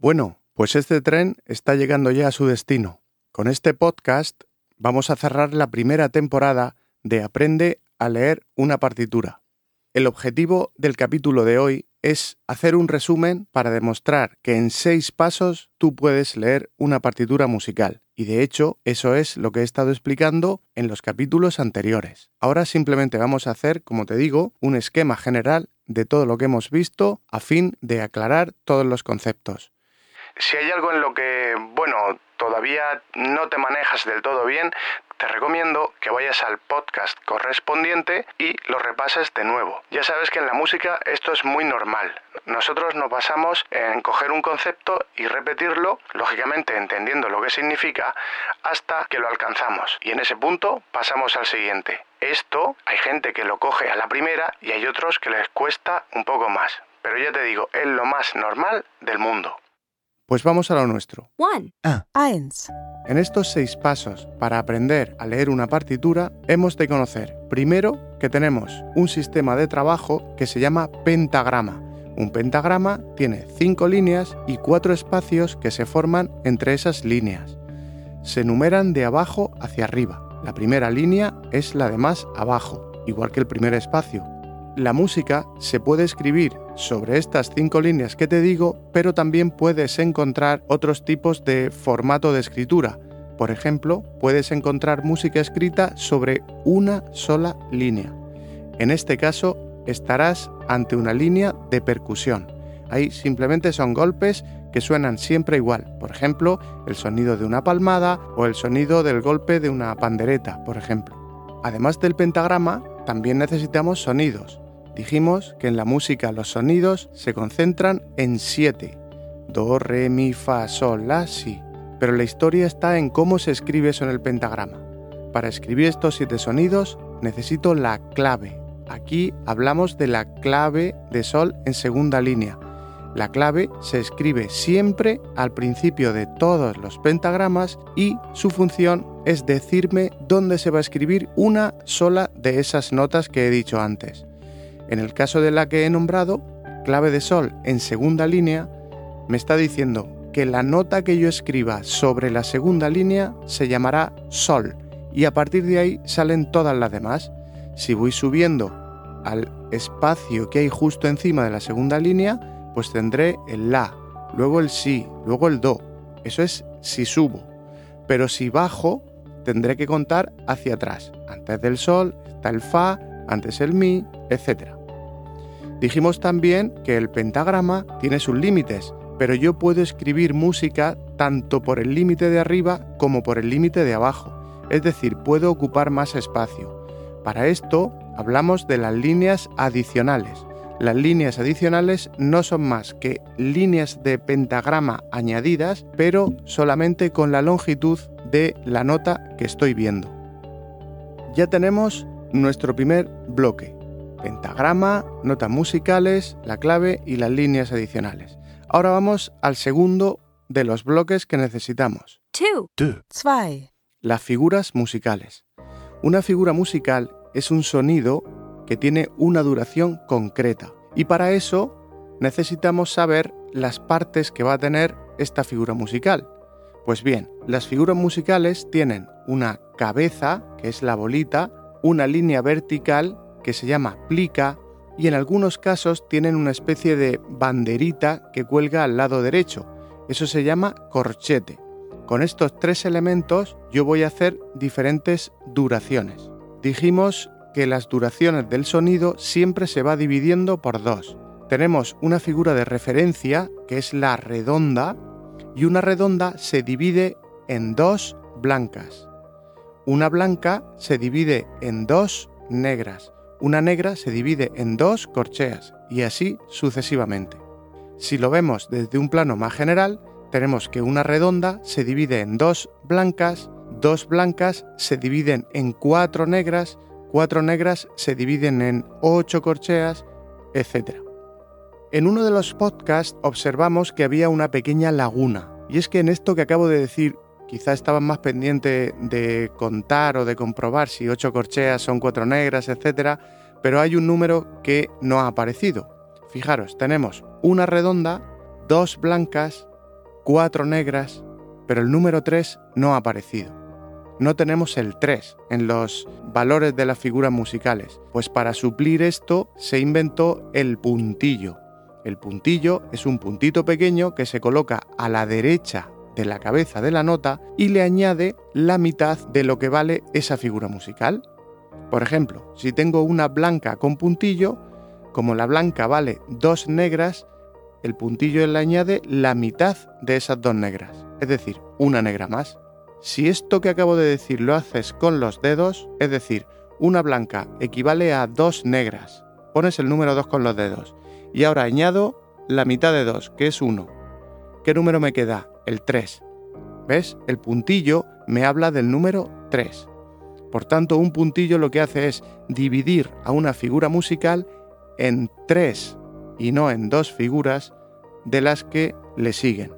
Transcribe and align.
Bueno, 0.00 0.38
pues 0.54 0.76
este 0.76 1.00
tren 1.00 1.38
está 1.44 1.74
llegando 1.74 2.12
ya 2.12 2.28
a 2.28 2.32
su 2.32 2.46
destino. 2.46 3.02
Con 3.32 3.48
este 3.48 3.74
podcast 3.74 4.44
vamos 4.76 5.10
a 5.10 5.16
cerrar 5.16 5.54
la 5.54 5.72
primera 5.72 6.08
temporada 6.08 6.76
de 7.02 7.24
Aprende 7.24 7.80
a 7.98 8.08
leer 8.08 8.46
una 8.54 8.78
partitura. 8.78 9.42
El 9.94 10.06
objetivo 10.06 10.72
del 10.76 10.96
capítulo 10.96 11.44
de 11.44 11.58
hoy 11.58 11.86
es 12.00 12.38
hacer 12.46 12.76
un 12.76 12.86
resumen 12.86 13.48
para 13.50 13.72
demostrar 13.72 14.38
que 14.40 14.54
en 14.54 14.70
seis 14.70 15.10
pasos 15.10 15.68
tú 15.78 15.96
puedes 15.96 16.36
leer 16.36 16.70
una 16.76 17.00
partitura 17.00 17.48
musical. 17.48 18.00
Y 18.14 18.24
de 18.24 18.44
hecho, 18.44 18.78
eso 18.84 19.16
es 19.16 19.36
lo 19.36 19.50
que 19.50 19.60
he 19.60 19.64
estado 19.64 19.90
explicando 19.90 20.62
en 20.76 20.86
los 20.86 21.02
capítulos 21.02 21.58
anteriores. 21.58 22.30
Ahora 22.38 22.66
simplemente 22.66 23.18
vamos 23.18 23.48
a 23.48 23.50
hacer, 23.50 23.82
como 23.82 24.06
te 24.06 24.14
digo, 24.14 24.54
un 24.60 24.76
esquema 24.76 25.16
general 25.16 25.70
de 25.86 26.04
todo 26.04 26.24
lo 26.24 26.38
que 26.38 26.44
hemos 26.44 26.70
visto 26.70 27.20
a 27.26 27.40
fin 27.40 27.76
de 27.80 28.00
aclarar 28.00 28.54
todos 28.64 28.86
los 28.86 29.02
conceptos. 29.02 29.72
Si 30.38 30.56
hay 30.56 30.70
algo 30.70 30.92
en 30.92 31.00
lo 31.00 31.14
que, 31.14 31.54
bueno, 31.58 32.18
todavía 32.36 33.02
no 33.14 33.48
te 33.48 33.58
manejas 33.58 34.04
del 34.04 34.22
todo 34.22 34.44
bien, 34.44 34.72
te 35.18 35.26
recomiendo 35.26 35.92
que 36.00 36.10
vayas 36.10 36.44
al 36.44 36.58
podcast 36.58 37.18
correspondiente 37.24 38.24
y 38.38 38.54
lo 38.70 38.78
repases 38.78 39.34
de 39.34 39.42
nuevo. 39.42 39.82
Ya 39.90 40.04
sabes 40.04 40.30
que 40.30 40.38
en 40.38 40.46
la 40.46 40.52
música 40.52 41.00
esto 41.06 41.32
es 41.32 41.44
muy 41.44 41.64
normal. 41.64 42.14
Nosotros 42.46 42.94
nos 42.94 43.10
basamos 43.10 43.66
en 43.72 44.00
coger 44.00 44.30
un 44.30 44.40
concepto 44.40 45.04
y 45.16 45.26
repetirlo, 45.26 45.98
lógicamente 46.12 46.76
entendiendo 46.76 47.28
lo 47.28 47.42
que 47.42 47.50
significa, 47.50 48.14
hasta 48.62 49.06
que 49.10 49.18
lo 49.18 49.28
alcanzamos. 49.28 49.98
Y 50.02 50.12
en 50.12 50.20
ese 50.20 50.36
punto 50.36 50.84
pasamos 50.92 51.36
al 51.36 51.46
siguiente. 51.46 52.04
Esto 52.20 52.76
hay 52.86 52.98
gente 52.98 53.32
que 53.32 53.44
lo 53.44 53.58
coge 53.58 53.90
a 53.90 53.96
la 53.96 54.06
primera 54.06 54.54
y 54.60 54.70
hay 54.70 54.86
otros 54.86 55.18
que 55.18 55.30
les 55.30 55.48
cuesta 55.48 56.04
un 56.12 56.24
poco 56.24 56.48
más. 56.48 56.80
Pero 57.02 57.18
ya 57.18 57.32
te 57.32 57.42
digo, 57.42 57.68
es 57.72 57.86
lo 57.86 58.04
más 58.04 58.36
normal 58.36 58.84
del 59.00 59.18
mundo. 59.18 59.58
Pues 60.28 60.42
vamos 60.42 60.70
a 60.70 60.74
lo 60.74 60.86
nuestro. 60.86 61.30
One. 61.38 61.72
Ah. 61.82 62.04
Eins. 62.12 62.70
En 63.06 63.16
estos 63.16 63.50
seis 63.50 63.76
pasos 63.76 64.28
para 64.38 64.58
aprender 64.58 65.16
a 65.18 65.26
leer 65.26 65.48
una 65.48 65.68
partitura, 65.68 66.32
hemos 66.48 66.76
de 66.76 66.86
conocer 66.86 67.34
primero 67.48 67.98
que 68.20 68.28
tenemos 68.28 68.70
un 68.94 69.08
sistema 69.08 69.56
de 69.56 69.68
trabajo 69.68 70.36
que 70.36 70.46
se 70.46 70.60
llama 70.60 70.90
pentagrama. 71.02 71.80
Un 72.18 72.30
pentagrama 72.30 73.00
tiene 73.16 73.46
cinco 73.56 73.88
líneas 73.88 74.36
y 74.46 74.58
cuatro 74.58 74.92
espacios 74.92 75.56
que 75.56 75.70
se 75.70 75.86
forman 75.86 76.30
entre 76.44 76.74
esas 76.74 77.06
líneas. 77.06 77.56
Se 78.22 78.44
numeran 78.44 78.92
de 78.92 79.06
abajo 79.06 79.52
hacia 79.62 79.84
arriba. 79.84 80.42
La 80.44 80.52
primera 80.52 80.90
línea 80.90 81.32
es 81.52 81.74
la 81.74 81.88
de 81.88 81.96
más 81.96 82.26
abajo, 82.36 82.92
igual 83.06 83.30
que 83.30 83.40
el 83.40 83.46
primer 83.46 83.72
espacio. 83.72 84.22
La 84.76 84.92
música 84.92 85.46
se 85.58 85.80
puede 85.80 86.04
escribir 86.04 86.52
sobre 86.78 87.18
estas 87.18 87.50
cinco 87.54 87.80
líneas 87.80 88.14
que 88.14 88.28
te 88.28 88.40
digo, 88.40 88.78
pero 88.92 89.12
también 89.12 89.50
puedes 89.50 89.98
encontrar 89.98 90.62
otros 90.68 91.04
tipos 91.04 91.44
de 91.44 91.72
formato 91.72 92.32
de 92.32 92.40
escritura. 92.40 93.00
Por 93.36 93.50
ejemplo, 93.50 94.04
puedes 94.20 94.52
encontrar 94.52 95.04
música 95.04 95.40
escrita 95.40 95.96
sobre 95.96 96.42
una 96.64 97.02
sola 97.12 97.56
línea. 97.72 98.12
En 98.78 98.92
este 98.92 99.16
caso, 99.16 99.56
estarás 99.88 100.50
ante 100.68 100.94
una 100.94 101.12
línea 101.12 101.52
de 101.70 101.80
percusión. 101.80 102.46
Ahí 102.90 103.10
simplemente 103.10 103.72
son 103.72 103.92
golpes 103.92 104.44
que 104.72 104.80
suenan 104.80 105.18
siempre 105.18 105.56
igual. 105.56 105.96
Por 105.98 106.12
ejemplo, 106.12 106.60
el 106.86 106.94
sonido 106.94 107.36
de 107.36 107.44
una 107.44 107.64
palmada 107.64 108.20
o 108.36 108.46
el 108.46 108.54
sonido 108.54 109.02
del 109.02 109.20
golpe 109.20 109.58
de 109.58 109.68
una 109.68 109.96
pandereta, 109.96 110.62
por 110.64 110.76
ejemplo. 110.76 111.16
Además 111.64 111.98
del 111.98 112.14
pentagrama, 112.14 112.84
también 113.04 113.38
necesitamos 113.38 114.00
sonidos. 114.00 114.60
Dijimos 114.98 115.54
que 115.60 115.68
en 115.68 115.76
la 115.76 115.84
música 115.84 116.32
los 116.32 116.50
sonidos 116.50 117.08
se 117.12 117.32
concentran 117.32 118.02
en 118.16 118.40
siete. 118.40 118.98
Do, 119.46 119.78
re, 119.78 120.10
mi, 120.10 120.32
fa, 120.32 120.66
sol, 120.66 121.06
la, 121.06 121.28
si. 121.28 121.62
Pero 122.00 122.14
la 122.14 122.24
historia 122.24 122.66
está 122.66 122.98
en 122.98 123.08
cómo 123.08 123.38
se 123.38 123.52
escribe 123.52 123.90
eso 123.90 124.02
en 124.02 124.10
el 124.10 124.20
pentagrama. 124.20 124.76
Para 125.32 125.46
escribir 125.46 125.86
estos 125.86 126.16
siete 126.16 126.36
sonidos 126.36 126.98
necesito 127.22 127.76
la 127.76 128.00
clave. 128.10 128.60
Aquí 128.88 129.32
hablamos 129.46 129.98
de 129.98 130.08
la 130.08 130.24
clave 130.40 130.96
de 131.12 131.22
sol 131.22 131.54
en 131.64 131.74
segunda 131.74 132.20
línea. 132.20 132.58
La 133.14 133.28
clave 133.28 133.70
se 133.80 134.00
escribe 134.00 134.48
siempre 134.48 135.20
al 135.36 135.54
principio 135.54 136.12
de 136.12 136.26
todos 136.40 136.76
los 136.76 136.98
pentagramas 136.98 137.78
y 137.94 138.16
su 138.32 138.50
función 138.50 139.06
es 139.26 139.46
decirme 139.46 140.10
dónde 140.26 140.58
se 140.58 140.70
va 140.70 140.78
a 140.78 140.80
escribir 140.80 141.28
una 141.36 141.74
sola 141.84 142.32
de 142.34 142.58
esas 142.58 142.92
notas 142.92 143.28
que 143.28 143.46
he 143.46 143.50
dicho 143.50 143.80
antes. 143.80 144.27
En 144.88 144.98
el 144.98 145.14
caso 145.14 145.40
de 145.40 145.50
la 145.50 145.68
que 145.68 145.84
he 145.84 145.90
nombrado, 145.90 146.40
clave 146.84 147.10
de 147.10 147.20
sol 147.20 147.52
en 147.64 147.80
segunda 147.80 148.26
línea, 148.26 148.68
me 149.28 149.36
está 149.36 149.56
diciendo 149.56 150.08
que 150.32 150.46
la 150.46 150.62
nota 150.62 151.02
que 151.02 151.18
yo 151.18 151.28
escriba 151.28 151.82
sobre 151.82 152.30
la 152.30 152.44
segunda 152.44 152.88
línea 152.88 153.34
se 153.46 153.68
llamará 153.68 154.12
sol 154.28 154.76
y 155.12 155.24
a 155.24 155.32
partir 155.32 155.64
de 155.64 155.78
ahí 155.78 156.00
salen 156.04 156.50
todas 156.50 156.76
las 156.76 156.90
demás. 156.90 157.32
Si 157.76 157.94
voy 157.94 158.12
subiendo 158.12 158.72
al 159.24 159.50
espacio 159.72 160.48
que 160.48 160.60
hay 160.60 160.68
justo 160.68 161.08
encima 161.08 161.44
de 161.44 161.50
la 161.50 161.60
segunda 161.60 161.98
línea, 161.98 162.70
pues 162.74 162.92
tendré 162.92 163.36
el 163.48 163.70
la, 163.70 163.94
luego 164.36 164.60
el 164.60 164.70
si, 164.70 165.06
luego 165.26 165.48
el 165.48 165.60
do. 165.60 165.80
Eso 166.24 166.42
es 166.42 166.64
si 166.80 167.04
subo. 167.04 167.42
Pero 168.06 168.28
si 168.28 168.48
bajo, 168.48 169.02
tendré 169.44 169.76
que 169.76 169.86
contar 169.86 170.32
hacia 170.46 170.74
atrás. 170.74 171.12
Antes 171.28 171.60
del 171.60 171.78
sol 171.78 172.14
está 172.28 172.50
el 172.50 172.60
fa, 172.60 172.98
antes 173.28 173.60
el 173.60 173.74
mi, 173.74 174.04
etc. 174.30 174.77
Dijimos 175.80 176.18
también 176.18 176.74
que 176.84 176.96
el 176.96 177.08
pentagrama 177.08 177.86
tiene 178.00 178.18
sus 178.18 178.36
límites, 178.36 178.92
pero 179.18 179.34
yo 179.34 179.58
puedo 179.58 179.80
escribir 179.80 180.34
música 180.34 180.96
tanto 181.16 181.62
por 181.62 181.78
el 181.78 181.94
límite 181.94 182.30
de 182.30 182.40
arriba 182.40 182.80
como 182.98 183.22
por 183.22 183.38
el 183.38 183.48
límite 183.50 183.84
de 183.84 183.94
abajo, 183.94 184.32
es 184.70 184.82
decir, 184.82 185.16
puedo 185.16 185.50
ocupar 185.50 185.90
más 185.90 186.14
espacio. 186.16 186.86
Para 187.22 187.46
esto 187.46 187.92
hablamos 188.16 188.66
de 188.66 188.78
las 188.78 188.94
líneas 188.94 189.48
adicionales. 189.56 190.44
Las 190.80 190.94
líneas 190.94 191.38
adicionales 191.38 192.10
no 192.18 192.42
son 192.42 192.62
más 192.62 192.94
que 192.94 193.20
líneas 193.36 194.00
de 194.02 194.18
pentagrama 194.18 195.02
añadidas, 195.10 195.84
pero 195.96 196.32
solamente 196.44 197.10
con 197.10 197.32
la 197.32 197.42
longitud 197.42 197.98
de 198.30 198.54
la 198.64 198.84
nota 198.84 199.36
que 199.36 199.44
estoy 199.44 199.74
viendo. 199.74 200.08
Ya 201.34 201.48
tenemos 201.48 202.06
nuestro 202.32 202.74
primer 202.76 203.08
bloque 203.28 203.77
pentagrama, 204.22 205.04
notas 205.24 205.50
musicales, 205.50 206.36
la 206.44 206.58
clave 206.58 207.00
y 207.06 207.16
las 207.16 207.30
líneas 207.30 207.72
adicionales. 207.72 208.38
Ahora 208.68 208.90
vamos 208.90 209.32
al 209.42 209.56
segundo 209.56 210.20
de 210.48 210.64
los 210.64 210.84
bloques 210.84 211.26
que 211.26 211.36
necesitamos. 211.36 212.20
Two. 212.32 212.68
Zwei. 213.10 213.70
Las 214.00 214.22
figuras 214.22 214.74
musicales. 214.74 215.44
Una 216.02 216.22
figura 216.22 216.52
musical 216.52 217.10
es 217.34 217.50
un 217.50 217.62
sonido 217.62 218.22
que 218.66 218.76
tiene 218.76 219.08
una 219.16 219.42
duración 219.42 220.00
concreta 220.06 220.72
y 220.94 221.04
para 221.06 221.32
eso 221.32 221.74
necesitamos 222.20 222.92
saber 222.92 223.32
las 223.52 223.80
partes 223.80 224.30
que 224.30 224.42
va 224.42 224.54
a 224.54 224.58
tener 224.58 224.94
esta 225.18 225.44
figura 225.44 225.74
musical. 225.74 226.28
Pues 226.84 227.02
bien, 227.02 227.30
las 227.46 227.66
figuras 227.66 227.96
musicales 227.96 228.68
tienen 228.70 229.06
una 229.26 229.60
cabeza, 229.76 230.44
que 230.58 230.68
es 230.68 230.82
la 230.82 230.94
bolita, 230.94 231.50
una 231.82 232.06
línea 232.06 232.42
vertical 232.42 233.18
que 233.48 233.54
se 233.54 233.66
llama 233.66 233.96
plica 234.10 234.58
y 234.98 235.06
en 235.06 235.14
algunos 235.14 235.56
casos 235.56 236.06
tienen 236.06 236.36
una 236.36 236.50
especie 236.50 236.96
de 236.96 237.18
banderita 237.30 238.30
que 238.30 238.44
cuelga 238.44 238.84
al 238.84 238.98
lado 238.98 239.22
derecho. 239.22 239.64
Eso 240.06 240.26
se 240.26 240.44
llama 240.44 240.74
corchete. 240.90 241.58
Con 242.06 242.22
estos 242.22 242.60
tres 242.60 242.84
elementos 242.84 243.56
yo 243.72 243.86
voy 243.86 244.02
a 244.02 244.08
hacer 244.08 244.38
diferentes 244.54 245.32
duraciones. 245.46 246.30
Dijimos 246.60 247.30
que 247.54 247.66
las 247.66 247.88
duraciones 247.88 248.50
del 248.50 248.66
sonido 248.66 249.14
siempre 249.16 249.66
se 249.66 249.80
va 249.80 249.96
dividiendo 249.96 250.60
por 250.60 250.82
dos. 250.82 251.16
Tenemos 251.48 251.96
una 252.02 252.20
figura 252.20 252.52
de 252.52 252.66
referencia 252.66 253.50
que 253.66 253.78
es 253.78 253.94
la 253.94 254.18
redonda 254.18 254.94
y 255.56 255.64
una 255.64 255.80
redonda 255.80 256.36
se 256.36 256.62
divide 256.62 257.16
en 257.48 257.74
dos 257.74 258.14
blancas. 258.42 259.08
Una 259.86 260.10
blanca 260.10 260.70
se 260.76 260.98
divide 260.98 261.46
en 261.62 261.86
dos 261.86 262.28
negras 262.50 263.14
una 263.40 263.60
negra 263.60 263.96
se 263.96 264.10
divide 264.10 264.50
en 264.54 264.76
dos 264.76 265.06
corcheas 265.06 265.74
y 265.90 266.02
así 266.02 266.38
sucesivamente. 266.48 267.36
Si 267.98 268.18
lo 268.18 268.30
vemos 268.30 268.68
desde 268.70 268.98
un 268.98 269.08
plano 269.08 269.36
más 269.36 269.52
general, 269.52 270.00
tenemos 270.30 270.68
que 270.68 270.82
una 270.82 271.02
redonda 271.02 271.60
se 271.62 271.84
divide 271.84 272.20
en 272.20 272.36
dos 272.36 272.70
blancas, 272.84 273.50
dos 273.80 274.06
blancas 274.06 274.66
se 274.76 274.96
dividen 274.96 275.46
en 275.52 275.72
cuatro 275.72 276.26
negras, 276.26 276.78
cuatro 277.10 277.42
negras 277.42 277.88
se 277.96 278.14
dividen 278.14 278.62
en 278.62 278.84
ocho 279.00 279.42
corcheas, 279.42 280.04
etc. 280.54 280.96
En 281.90 282.06
uno 282.06 282.24
de 282.24 282.30
los 282.30 282.54
podcasts 282.54 283.16
observamos 283.22 283.92
que 283.92 284.04
había 284.04 284.28
una 284.28 284.50
pequeña 284.50 284.92
laguna, 284.92 285.50
y 285.68 285.78
es 285.78 285.88
que 285.88 286.00
en 286.00 286.08
esto 286.08 286.34
que 286.34 286.42
acabo 286.42 286.68
de 286.68 286.78
decir 286.78 287.16
quizá 287.48 287.72
estaban 287.72 288.04
más 288.04 288.18
pendientes 288.18 288.92
de 289.00 289.50
contar 289.56 290.16
o 290.16 290.24
de 290.24 290.36
comprobar 290.36 290.88
si 290.88 291.08
ocho 291.08 291.32
corcheas 291.32 291.82
son 291.82 291.98
cuatro 291.98 292.26
negras, 292.26 292.68
etc. 292.68 293.18
Pero 293.62 293.80
hay 293.80 293.96
un 293.96 294.06
número 294.06 294.62
que 294.62 294.88
no 295.00 295.20
ha 295.20 295.26
aparecido. 295.26 295.88
Fijaros, 296.30 296.76
tenemos 296.78 297.24
una 297.42 297.66
redonda, 297.66 298.22
dos 298.68 298.98
blancas, 299.00 299.66
cuatro 300.24 300.66
negras, 300.66 301.24
pero 301.66 301.80
el 301.80 301.90
número 301.90 302.22
3 302.22 302.60
no 302.76 302.94
ha 302.94 302.98
aparecido. 302.98 303.52
No 304.20 304.36
tenemos 304.36 304.76
el 304.76 304.98
3 304.98 305.36
en 305.50 305.66
los 305.66 306.08
valores 306.32 306.74
de 306.74 306.86
las 306.86 306.98
figuras 306.98 307.30
musicales, 307.30 308.00
pues 308.12 308.28
para 308.28 308.52
suplir 308.52 309.00
esto 309.00 309.50
se 309.56 309.78
inventó 309.78 310.50
el 310.54 310.78
puntillo. 310.78 311.56
El 312.04 312.18
puntillo 312.18 312.82
es 312.92 313.06
un 313.06 313.18
puntito 313.18 313.64
pequeño 313.64 314.14
que 314.14 314.26
se 314.26 314.40
coloca 314.40 314.80
a 314.98 315.08
la 315.08 315.24
derecha 315.26 315.90
de 316.18 316.24
la 316.24 316.40
cabeza 316.40 316.82
de 316.82 316.90
la 316.90 317.04
nota 317.04 317.40
y 317.56 317.68
le 317.68 317.80
añade 317.80 318.34
la 318.52 318.76
mitad 318.76 319.16
de 319.28 319.44
lo 319.44 319.60
que 319.60 319.68
vale 319.68 320.02
esa 320.14 320.36
figura 320.36 320.66
musical. 320.66 321.22
Por 321.92 322.02
ejemplo, 322.02 322.52
si 322.56 322.72
tengo 322.72 323.02
una 323.02 323.28
blanca 323.28 323.76
con 323.76 323.96
puntillo, 323.96 324.58
como 325.12 325.36
la 325.36 325.46
blanca 325.46 325.86
vale 325.86 326.20
dos 326.28 326.68
negras, 326.68 327.28
el 327.84 327.94
puntillo 327.94 328.44
le 328.48 328.58
añade 328.58 329.00
la 329.04 329.36
mitad 329.36 329.76
de 330.02 330.16
esas 330.16 330.40
dos 330.40 330.56
negras, 330.56 331.06
es 331.20 331.28
decir, 331.28 331.60
una 331.78 332.02
negra 332.02 332.26
más. 332.26 332.58
Si 333.00 333.28
esto 333.28 333.60
que 333.60 333.68
acabo 333.68 333.94
de 333.94 334.06
decir 334.06 334.40
lo 334.40 334.56
haces 334.56 334.92
con 334.92 335.20
los 335.20 335.40
dedos, 335.40 335.88
es 336.00 336.10
decir, 336.10 336.46
una 336.80 337.00
blanca 337.00 337.46
equivale 337.60 338.12
a 338.12 338.26
dos 338.26 338.64
negras, 338.64 339.22
pones 339.54 339.78
el 339.78 339.88
número 339.88 340.16
2 340.16 340.26
con 340.26 340.42
los 340.42 340.56
dedos 340.56 340.96
y 341.32 341.44
ahora 341.44 341.62
añado 341.62 342.20
la 342.48 342.64
mitad 342.64 342.92
de 342.92 343.04
2, 343.04 343.30
que 343.36 343.46
es 343.46 343.62
1. 343.62 343.86
¿Qué 344.64 344.74
número 344.74 344.98
me 344.98 345.12
queda? 345.12 345.48
El 345.68 345.82
3. 345.82 346.22
¿Ves? 346.88 347.18
El 347.26 347.36
puntillo 347.36 348.06
me 348.26 348.46
habla 348.46 348.70
del 348.70 348.90
número 348.90 349.28
3. 349.50 349.86
Por 350.50 350.64
tanto, 350.64 350.96
un 350.96 351.12
puntillo 351.12 351.58
lo 351.58 351.70
que 351.70 351.82
hace 351.82 352.08
es 352.08 352.24
dividir 352.48 353.10
a 353.22 353.32
una 353.32 353.52
figura 353.52 353.90
musical 353.90 354.46
en 354.96 355.30
tres 355.46 355.98
y 356.38 356.52
no 356.52 356.70
en 356.70 356.88
dos 356.88 357.12
figuras 357.12 357.74
de 358.24 358.40
las 358.40 358.64
que 358.64 358.94
le 359.18 359.34
siguen. 359.34 359.74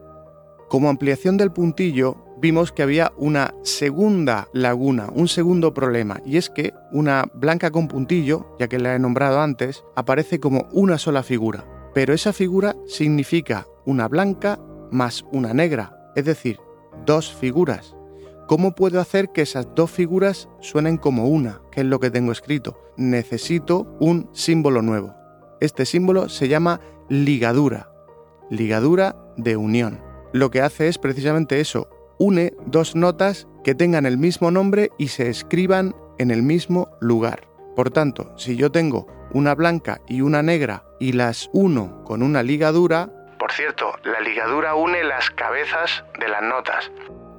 Como 0.68 0.90
ampliación 0.90 1.36
del 1.36 1.50
puntillo, 1.50 2.24
vimos 2.38 2.70
que 2.70 2.84
había 2.84 3.12
una 3.16 3.52
segunda 3.64 4.46
laguna, 4.52 5.08
un 5.12 5.26
segundo 5.26 5.74
problema, 5.74 6.20
y 6.24 6.36
es 6.36 6.50
que 6.50 6.72
una 6.92 7.24
blanca 7.34 7.72
con 7.72 7.88
puntillo, 7.88 8.54
ya 8.60 8.68
que 8.68 8.78
la 8.78 8.94
he 8.94 9.00
nombrado 9.00 9.40
antes, 9.40 9.82
aparece 9.96 10.38
como 10.38 10.68
una 10.70 10.98
sola 10.98 11.24
figura, 11.24 11.64
pero 11.92 12.14
esa 12.14 12.32
figura 12.32 12.76
significa 12.86 13.66
una 13.84 14.06
blanca 14.06 14.60
más 14.90 15.24
una 15.32 15.54
negra, 15.54 16.12
es 16.16 16.24
decir, 16.24 16.58
dos 17.06 17.32
figuras. 17.32 17.94
¿Cómo 18.46 18.74
puedo 18.74 19.00
hacer 19.00 19.30
que 19.30 19.42
esas 19.42 19.68
dos 19.76 19.90
figuras 19.90 20.48
suenen 20.60 20.96
como 20.96 21.28
una, 21.28 21.60
que 21.70 21.82
es 21.82 21.86
lo 21.86 22.00
que 22.00 22.10
tengo 22.10 22.32
escrito? 22.32 22.76
Necesito 22.96 23.96
un 24.00 24.28
símbolo 24.32 24.82
nuevo. 24.82 25.14
Este 25.60 25.86
símbolo 25.86 26.28
se 26.28 26.48
llama 26.48 26.80
ligadura, 27.08 27.90
ligadura 28.50 29.16
de 29.36 29.56
unión. 29.56 30.00
Lo 30.32 30.50
que 30.50 30.62
hace 30.62 30.88
es 30.88 30.98
precisamente 30.98 31.60
eso, 31.60 31.88
une 32.18 32.54
dos 32.66 32.96
notas 32.96 33.46
que 33.62 33.74
tengan 33.74 34.06
el 34.06 34.18
mismo 34.18 34.50
nombre 34.50 34.90
y 34.98 35.08
se 35.08 35.28
escriban 35.28 35.94
en 36.18 36.30
el 36.30 36.42
mismo 36.42 36.88
lugar. 37.00 37.48
Por 37.76 37.90
tanto, 37.90 38.32
si 38.36 38.56
yo 38.56 38.70
tengo 38.72 39.06
una 39.32 39.54
blanca 39.54 40.00
y 40.08 40.22
una 40.22 40.42
negra 40.42 40.84
y 40.98 41.12
las 41.12 41.48
uno 41.52 42.02
con 42.04 42.22
una 42.22 42.42
ligadura, 42.42 43.12
cierto, 43.60 43.92
la 44.04 44.20
ligadura 44.20 44.74
une 44.74 45.04
las 45.04 45.28
cabezas 45.28 46.02
de 46.18 46.28
las 46.28 46.42
notas. 46.42 46.90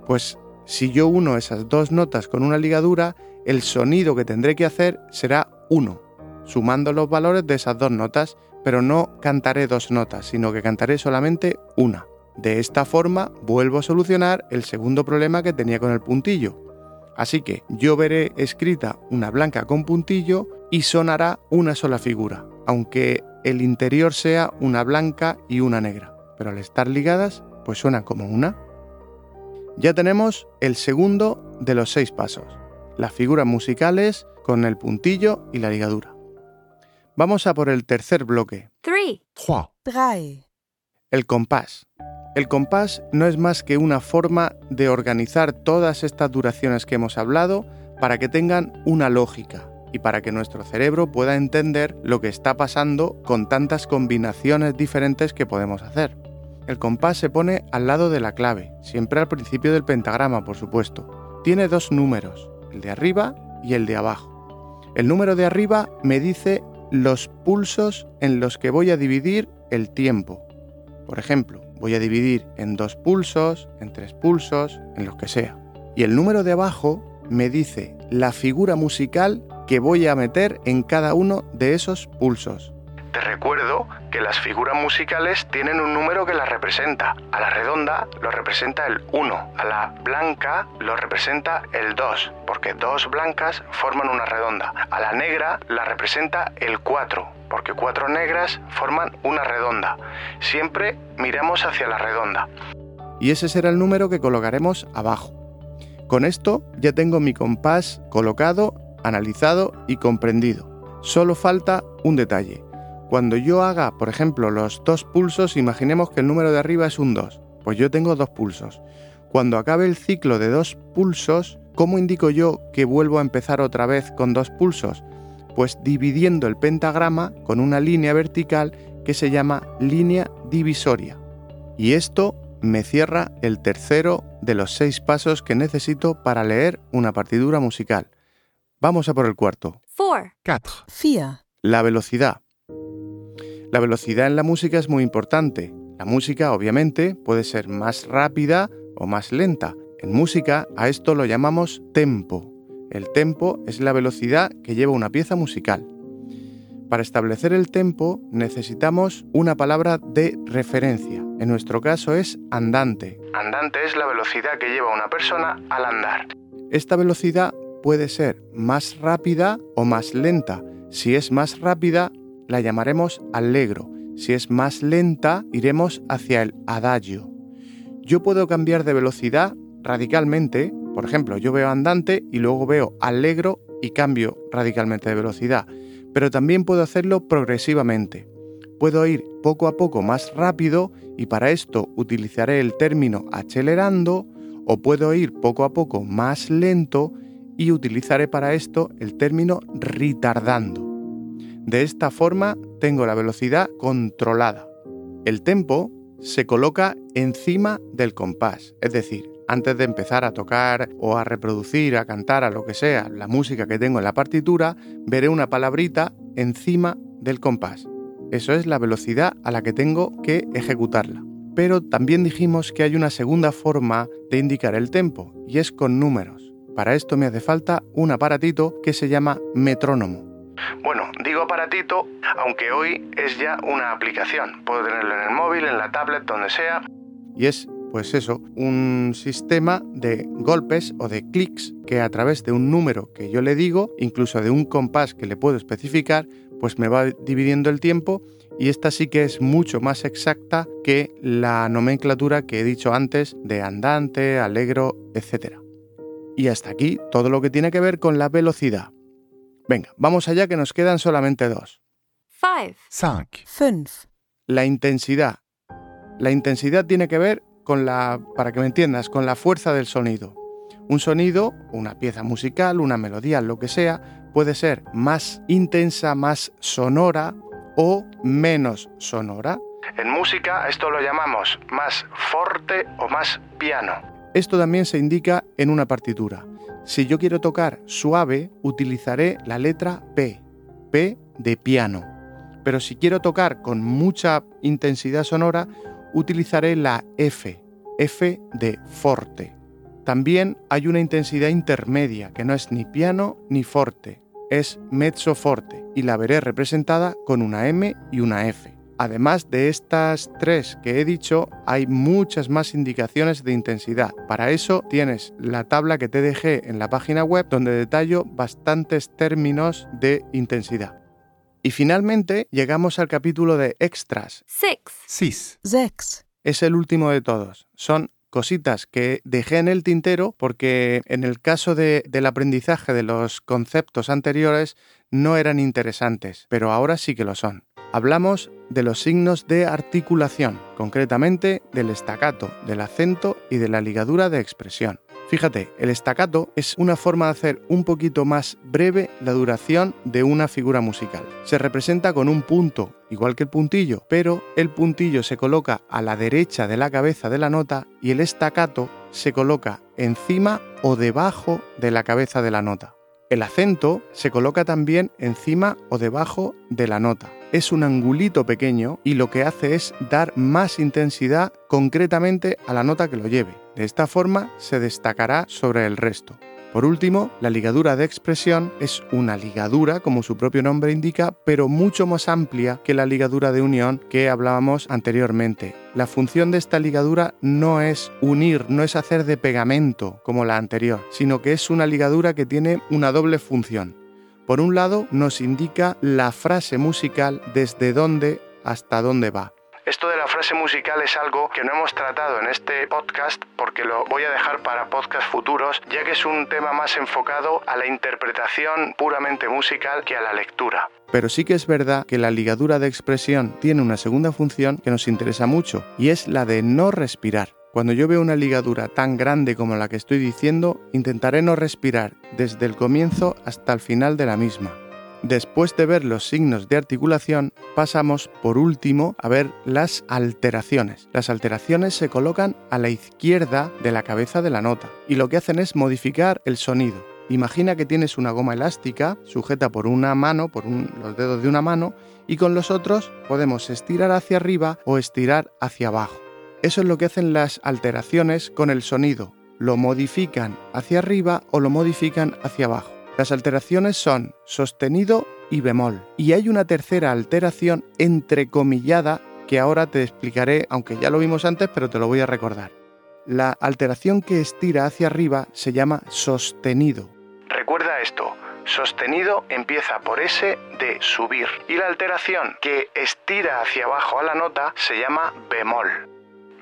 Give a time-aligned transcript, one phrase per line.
[0.05, 4.65] Pues si yo uno esas dos notas con una ligadura, el sonido que tendré que
[4.65, 5.99] hacer será uno,
[6.45, 10.99] sumando los valores de esas dos notas, pero no cantaré dos notas, sino que cantaré
[10.99, 12.05] solamente una.
[12.37, 16.55] De esta forma vuelvo a solucionar el segundo problema que tenía con el puntillo.
[17.17, 23.23] Así que yo veré escrita una blanca con puntillo y sonará una sola figura, aunque
[23.43, 26.10] el interior sea una blanca y una negra.
[26.41, 28.57] Pero al estar ligadas, pues suenan como una.
[29.77, 32.57] Ya tenemos el segundo de los seis pasos,
[32.97, 36.15] las figuras musicales con el puntillo y la ligadura.
[37.15, 38.71] Vamos a por el tercer bloque.
[41.11, 41.85] El compás.
[42.33, 47.19] El compás no es más que una forma de organizar todas estas duraciones que hemos
[47.19, 47.67] hablado
[47.99, 52.57] para que tengan una lógica y para que nuestro cerebro pueda entender lo que está
[52.57, 56.30] pasando con tantas combinaciones diferentes que podemos hacer.
[56.67, 60.55] El compás se pone al lado de la clave, siempre al principio del pentagrama, por
[60.55, 61.41] supuesto.
[61.43, 64.81] Tiene dos números, el de arriba y el de abajo.
[64.95, 69.89] El número de arriba me dice los pulsos en los que voy a dividir el
[69.89, 70.45] tiempo.
[71.07, 75.57] Por ejemplo, voy a dividir en dos pulsos, en tres pulsos, en los que sea.
[75.95, 80.83] Y el número de abajo me dice la figura musical que voy a meter en
[80.83, 82.70] cada uno de esos pulsos.
[83.11, 87.15] Te recuerdo que las figuras musicales tienen un número que las representa.
[87.33, 92.73] A la redonda lo representa el 1, a la blanca lo representa el 2, porque
[92.73, 94.73] dos blancas forman una redonda.
[94.89, 99.97] A la negra la representa el 4, porque cuatro negras forman una redonda.
[100.39, 102.47] Siempre miramos hacia la redonda.
[103.19, 105.33] Y ese será el número que colocaremos abajo.
[106.07, 110.69] Con esto ya tengo mi compás colocado, analizado y comprendido.
[111.01, 112.70] Solo falta un detalle
[113.11, 116.97] cuando yo haga, por ejemplo, los dos pulsos, imaginemos que el número de arriba es
[116.97, 117.41] un 2.
[117.61, 118.81] Pues yo tengo dos pulsos.
[119.29, 123.85] Cuando acabe el ciclo de dos pulsos, ¿cómo indico yo que vuelvo a empezar otra
[123.85, 125.03] vez con dos pulsos?
[125.57, 128.71] Pues dividiendo el pentagrama con una línea vertical
[129.03, 131.17] que se llama línea divisoria.
[131.77, 137.11] Y esto me cierra el tercero de los seis pasos que necesito para leer una
[137.11, 138.09] partitura musical.
[138.79, 139.81] Vamos a por el cuarto.
[140.45, 140.71] 4.
[141.61, 142.39] La velocidad.
[143.71, 145.73] La velocidad en la música es muy importante.
[145.97, 149.75] La música, obviamente, puede ser más rápida o más lenta.
[149.99, 152.51] En música a esto lo llamamos tempo.
[152.91, 155.87] El tempo es la velocidad que lleva una pieza musical.
[156.89, 161.23] Para establecer el tempo necesitamos una palabra de referencia.
[161.39, 163.21] En nuestro caso es andante.
[163.33, 166.27] Andante es la velocidad que lleva una persona al andar.
[166.71, 170.61] Esta velocidad puede ser más rápida o más lenta.
[170.89, 172.11] Si es más rápida,
[172.51, 173.89] la llamaremos allegro.
[174.17, 177.31] Si es más lenta, iremos hacia el adagio.
[178.01, 183.61] Yo puedo cambiar de velocidad radicalmente, por ejemplo, yo veo andante y luego veo allegro
[183.81, 185.65] y cambio radicalmente de velocidad,
[186.13, 188.27] pero también puedo hacerlo progresivamente.
[188.79, 194.27] Puedo ir poco a poco más rápido y para esto utilizaré el término acelerando
[194.65, 197.13] o puedo ir poco a poco más lento
[197.57, 200.90] y utilizaré para esto el término retardando.
[201.65, 204.67] De esta forma tengo la velocidad controlada.
[205.25, 211.17] El tempo se coloca encima del compás, es decir, antes de empezar a tocar o
[211.17, 214.77] a reproducir, a cantar, a lo que sea, la música que tengo en la partitura,
[215.05, 217.87] veré una palabrita encima del compás.
[218.31, 221.21] Eso es la velocidad a la que tengo que ejecutarla.
[221.53, 225.99] Pero también dijimos que hay una segunda forma de indicar el tempo, y es con
[225.99, 226.53] números.
[226.75, 230.30] Para esto me hace falta un aparatito que se llama metrónomo.
[230.83, 234.63] Bueno, digo aparatito, aunque hoy es ya una aplicación.
[234.65, 236.81] Puedo tenerlo en el móvil, en la tablet, donde sea.
[237.35, 242.51] Y es, pues eso, un sistema de golpes o de clics que a través de
[242.51, 246.27] un número que yo le digo, incluso de un compás que le puedo especificar,
[246.59, 248.21] pues me va dividiendo el tiempo
[248.59, 253.35] y esta sí que es mucho más exacta que la nomenclatura que he dicho antes
[253.43, 255.55] de andante, alegro, etc.
[256.37, 258.91] Y hasta aquí todo lo que tiene que ver con la velocidad.
[259.67, 261.81] Venga, vamos allá que nos quedan solamente dos.
[262.89, 263.27] Cinco.
[264.47, 265.35] La intensidad.
[266.19, 269.85] La intensidad tiene que ver con la, para que me entiendas, con la fuerza del
[269.85, 270.35] sonido.
[270.89, 276.51] Un sonido, una pieza musical, una melodía, lo que sea, puede ser más intensa, más
[276.59, 277.33] sonora
[277.77, 279.57] o menos sonora.
[279.97, 283.93] En música esto lo llamamos más forte o más piano.
[284.33, 286.45] Esto también se indica en una partitura.
[286.83, 290.41] Si yo quiero tocar suave, utilizaré la letra P,
[290.91, 292.05] P de piano.
[292.63, 295.67] Pero si quiero tocar con mucha intensidad sonora,
[296.13, 297.63] utilizaré la F,
[297.97, 299.55] F de forte.
[300.03, 305.85] También hay una intensidad intermedia, que no es ni piano ni forte, es mezzo forte
[305.95, 308.80] y la veré representada con una M y una F.
[309.01, 314.11] Además de estas tres que he dicho, hay muchas más indicaciones de intensidad.
[314.27, 319.09] Para eso tienes la tabla que te dejé en la página web donde detallo bastantes
[319.17, 321.01] términos de intensidad.
[321.63, 324.43] Y finalmente llegamos al capítulo de extras.
[325.07, 325.57] Six.
[326.43, 327.67] Es el último de todos.
[327.73, 333.41] Son cositas que dejé en el tintero porque en el caso del aprendizaje de los
[333.41, 334.77] conceptos anteriores
[335.09, 337.63] no eran interesantes, pero ahora sí que lo son.
[337.93, 344.29] Hablamos de los signos de articulación, concretamente del estacato, del acento y de la ligadura
[344.29, 345.01] de expresión.
[345.29, 350.23] Fíjate, el estacato es una forma de hacer un poquito más breve la duración de
[350.23, 351.23] una figura musical.
[351.43, 356.01] Se representa con un punto, igual que el puntillo, pero el puntillo se coloca a
[356.01, 360.95] la derecha de la cabeza de la nota y el estacato se coloca encima o
[360.95, 362.95] debajo de la cabeza de la nota.
[363.31, 367.31] El acento se coloca también encima o debajo de la nota.
[367.53, 372.83] Es un angulito pequeño y lo que hace es dar más intensidad concretamente a la
[372.83, 373.55] nota que lo lleve.
[373.73, 376.37] De esta forma se destacará sobre el resto.
[376.73, 381.67] Por último, la ligadura de expresión es una ligadura, como su propio nombre indica, pero
[381.67, 385.75] mucho más amplia que la ligadura de unión que hablábamos anteriormente.
[385.95, 390.55] La función de esta ligadura no es unir, no es hacer de pegamento como la
[390.55, 393.97] anterior, sino que es una ligadura que tiene una doble función.
[394.47, 399.53] Por un lado, nos indica la frase musical desde dónde hasta dónde va.
[399.85, 403.83] Esto de la frase musical es algo que no hemos tratado en este podcast porque
[403.83, 407.75] lo voy a dejar para podcasts futuros, ya que es un tema más enfocado a
[407.77, 410.87] la interpretación puramente musical que a la lectura.
[411.11, 414.91] Pero sí que es verdad que la ligadura de expresión tiene una segunda función que
[414.91, 417.49] nos interesa mucho, y es la de no respirar.
[417.73, 422.13] Cuando yo veo una ligadura tan grande como la que estoy diciendo, intentaré no respirar
[422.33, 424.71] desde el comienzo hasta el final de la misma.
[425.23, 431.09] Después de ver los signos de articulación, pasamos por último a ver las alteraciones.
[431.13, 435.29] Las alteraciones se colocan a la izquierda de la cabeza de la nota y lo
[435.29, 437.05] que hacen es modificar el sonido.
[437.29, 441.61] Imagina que tienes una goma elástica sujeta por una mano, por los dedos de una
[441.61, 441.93] mano,
[442.27, 446.19] y con los otros podemos estirar hacia arriba o estirar hacia abajo.
[446.63, 449.33] Eso es lo que hacen las alteraciones con el sonido.
[449.59, 453.00] Lo modifican hacia arriba o lo modifican hacia abajo.
[453.21, 456.03] Las alteraciones son sostenido y bemol.
[456.17, 461.69] Y hay una tercera alteración entrecomillada que ahora te explicaré, aunque ya lo vimos antes,
[461.71, 462.71] pero te lo voy a recordar.
[463.27, 467.11] La alteración que estira hacia arriba se llama sostenido.
[467.47, 468.35] Recuerda esto,
[468.65, 474.33] sostenido empieza por S de subir y la alteración que estira hacia abajo a la
[474.33, 476.09] nota se llama bemol.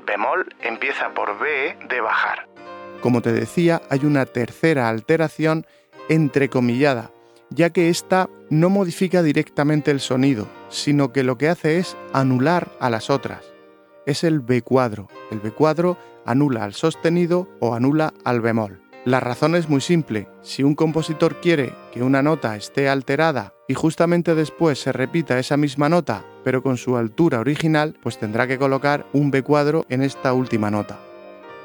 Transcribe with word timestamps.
Bemol 0.06 0.54
empieza 0.60 1.08
por 1.14 1.40
B 1.40 1.78
de 1.88 2.02
bajar. 2.02 2.50
Como 3.00 3.22
te 3.22 3.32
decía, 3.32 3.82
hay 3.90 4.02
una 4.04 4.26
tercera 4.26 4.90
alteración 4.90 5.66
entrecomillada. 6.10 7.12
ya 7.52 7.72
que 7.72 7.90
ésta 7.90 8.30
no 8.50 8.70
modifica 8.70 9.24
directamente 9.24 9.92
el 9.92 10.00
sonido, 10.00 10.48
sino 10.70 11.12
que 11.12 11.24
lo 11.24 11.38
que 11.38 11.50
hace 11.50 11.80
es 11.80 11.98
anular 12.14 12.72
a 12.80 12.90
las 12.90 13.10
otras. 13.10 13.44
Es 14.06 14.24
el 14.24 14.40
B 14.40 14.62
cuadro. 14.62 15.08
El 15.32 15.40
B 15.40 15.52
cuadro 15.52 15.98
anula 16.26 16.64
al 16.64 16.74
sostenido 16.74 17.48
o 17.60 17.74
anula 17.74 18.14
al 18.24 18.42
bemol. 18.42 18.82
La 19.06 19.20
razón 19.20 19.56
es 19.56 19.70
muy 19.70 19.82
simple. 19.82 20.28
Si 20.42 20.62
un 20.62 20.76
compositor 20.76 21.40
quiere 21.42 21.74
que 21.92 22.04
una 22.04 22.22
nota 22.22 22.56
esté 22.56 22.90
alterada 22.90 23.54
y 23.68 23.74
justamente 23.74 24.36
después 24.36 24.80
se 24.80 24.92
repita 24.92 25.40
esa 25.40 25.58
misma 25.58 25.90
nota, 25.90 26.26
pero 26.44 26.62
con 26.62 26.78
su 26.78 26.98
altura 26.98 27.40
original, 27.40 27.98
pues 28.04 28.20
tendrá 28.20 28.46
que 28.46 28.60
colocar 28.60 29.08
un 29.14 29.32
B 29.32 29.42
cuadro 29.42 29.86
en 29.90 30.02
esta 30.02 30.34
última 30.34 30.70
nota. 30.70 31.00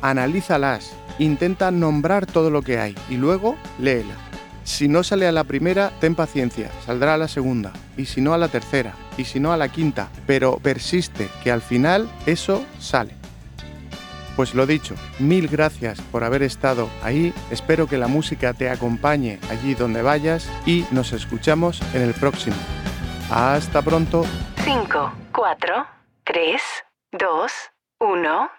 analízalas, 0.00 0.92
intenta 1.18 1.72
nombrar 1.72 2.26
todo 2.26 2.48
lo 2.48 2.62
que 2.62 2.78
hay 2.78 2.94
y 3.10 3.16
luego 3.16 3.56
léela. 3.80 4.14
Si 4.62 4.86
no 4.86 5.02
sale 5.02 5.26
a 5.26 5.32
la 5.32 5.42
primera, 5.42 5.90
ten 5.98 6.14
paciencia, 6.14 6.70
saldrá 6.86 7.14
a 7.14 7.18
la 7.18 7.26
segunda, 7.26 7.72
y 7.96 8.04
si 8.04 8.20
no 8.20 8.34
a 8.34 8.38
la 8.38 8.46
tercera, 8.46 8.94
y 9.16 9.24
si 9.24 9.40
no 9.40 9.52
a 9.52 9.56
la 9.56 9.68
quinta, 9.68 10.10
pero 10.28 10.58
persiste, 10.58 11.28
que 11.42 11.50
al 11.50 11.60
final 11.60 12.08
eso 12.24 12.64
sale. 12.78 13.16
Pues 14.36 14.54
lo 14.54 14.64
dicho, 14.64 14.94
mil 15.18 15.48
gracias 15.48 16.00
por 16.12 16.22
haber 16.22 16.44
estado 16.44 16.88
ahí, 17.02 17.34
espero 17.50 17.88
que 17.88 17.98
la 17.98 18.06
música 18.06 18.54
te 18.54 18.70
acompañe 18.70 19.40
allí 19.50 19.74
donde 19.74 20.02
vayas 20.02 20.48
y 20.66 20.84
nos 20.92 21.12
escuchamos 21.12 21.82
en 21.94 22.02
el 22.02 22.14
próximo. 22.14 22.54
Hasta 23.28 23.82
pronto. 23.82 24.24
5, 24.64 25.12
4, 25.38 25.86
3, 26.24 26.58
2, 27.12 27.48
1. 28.00 28.50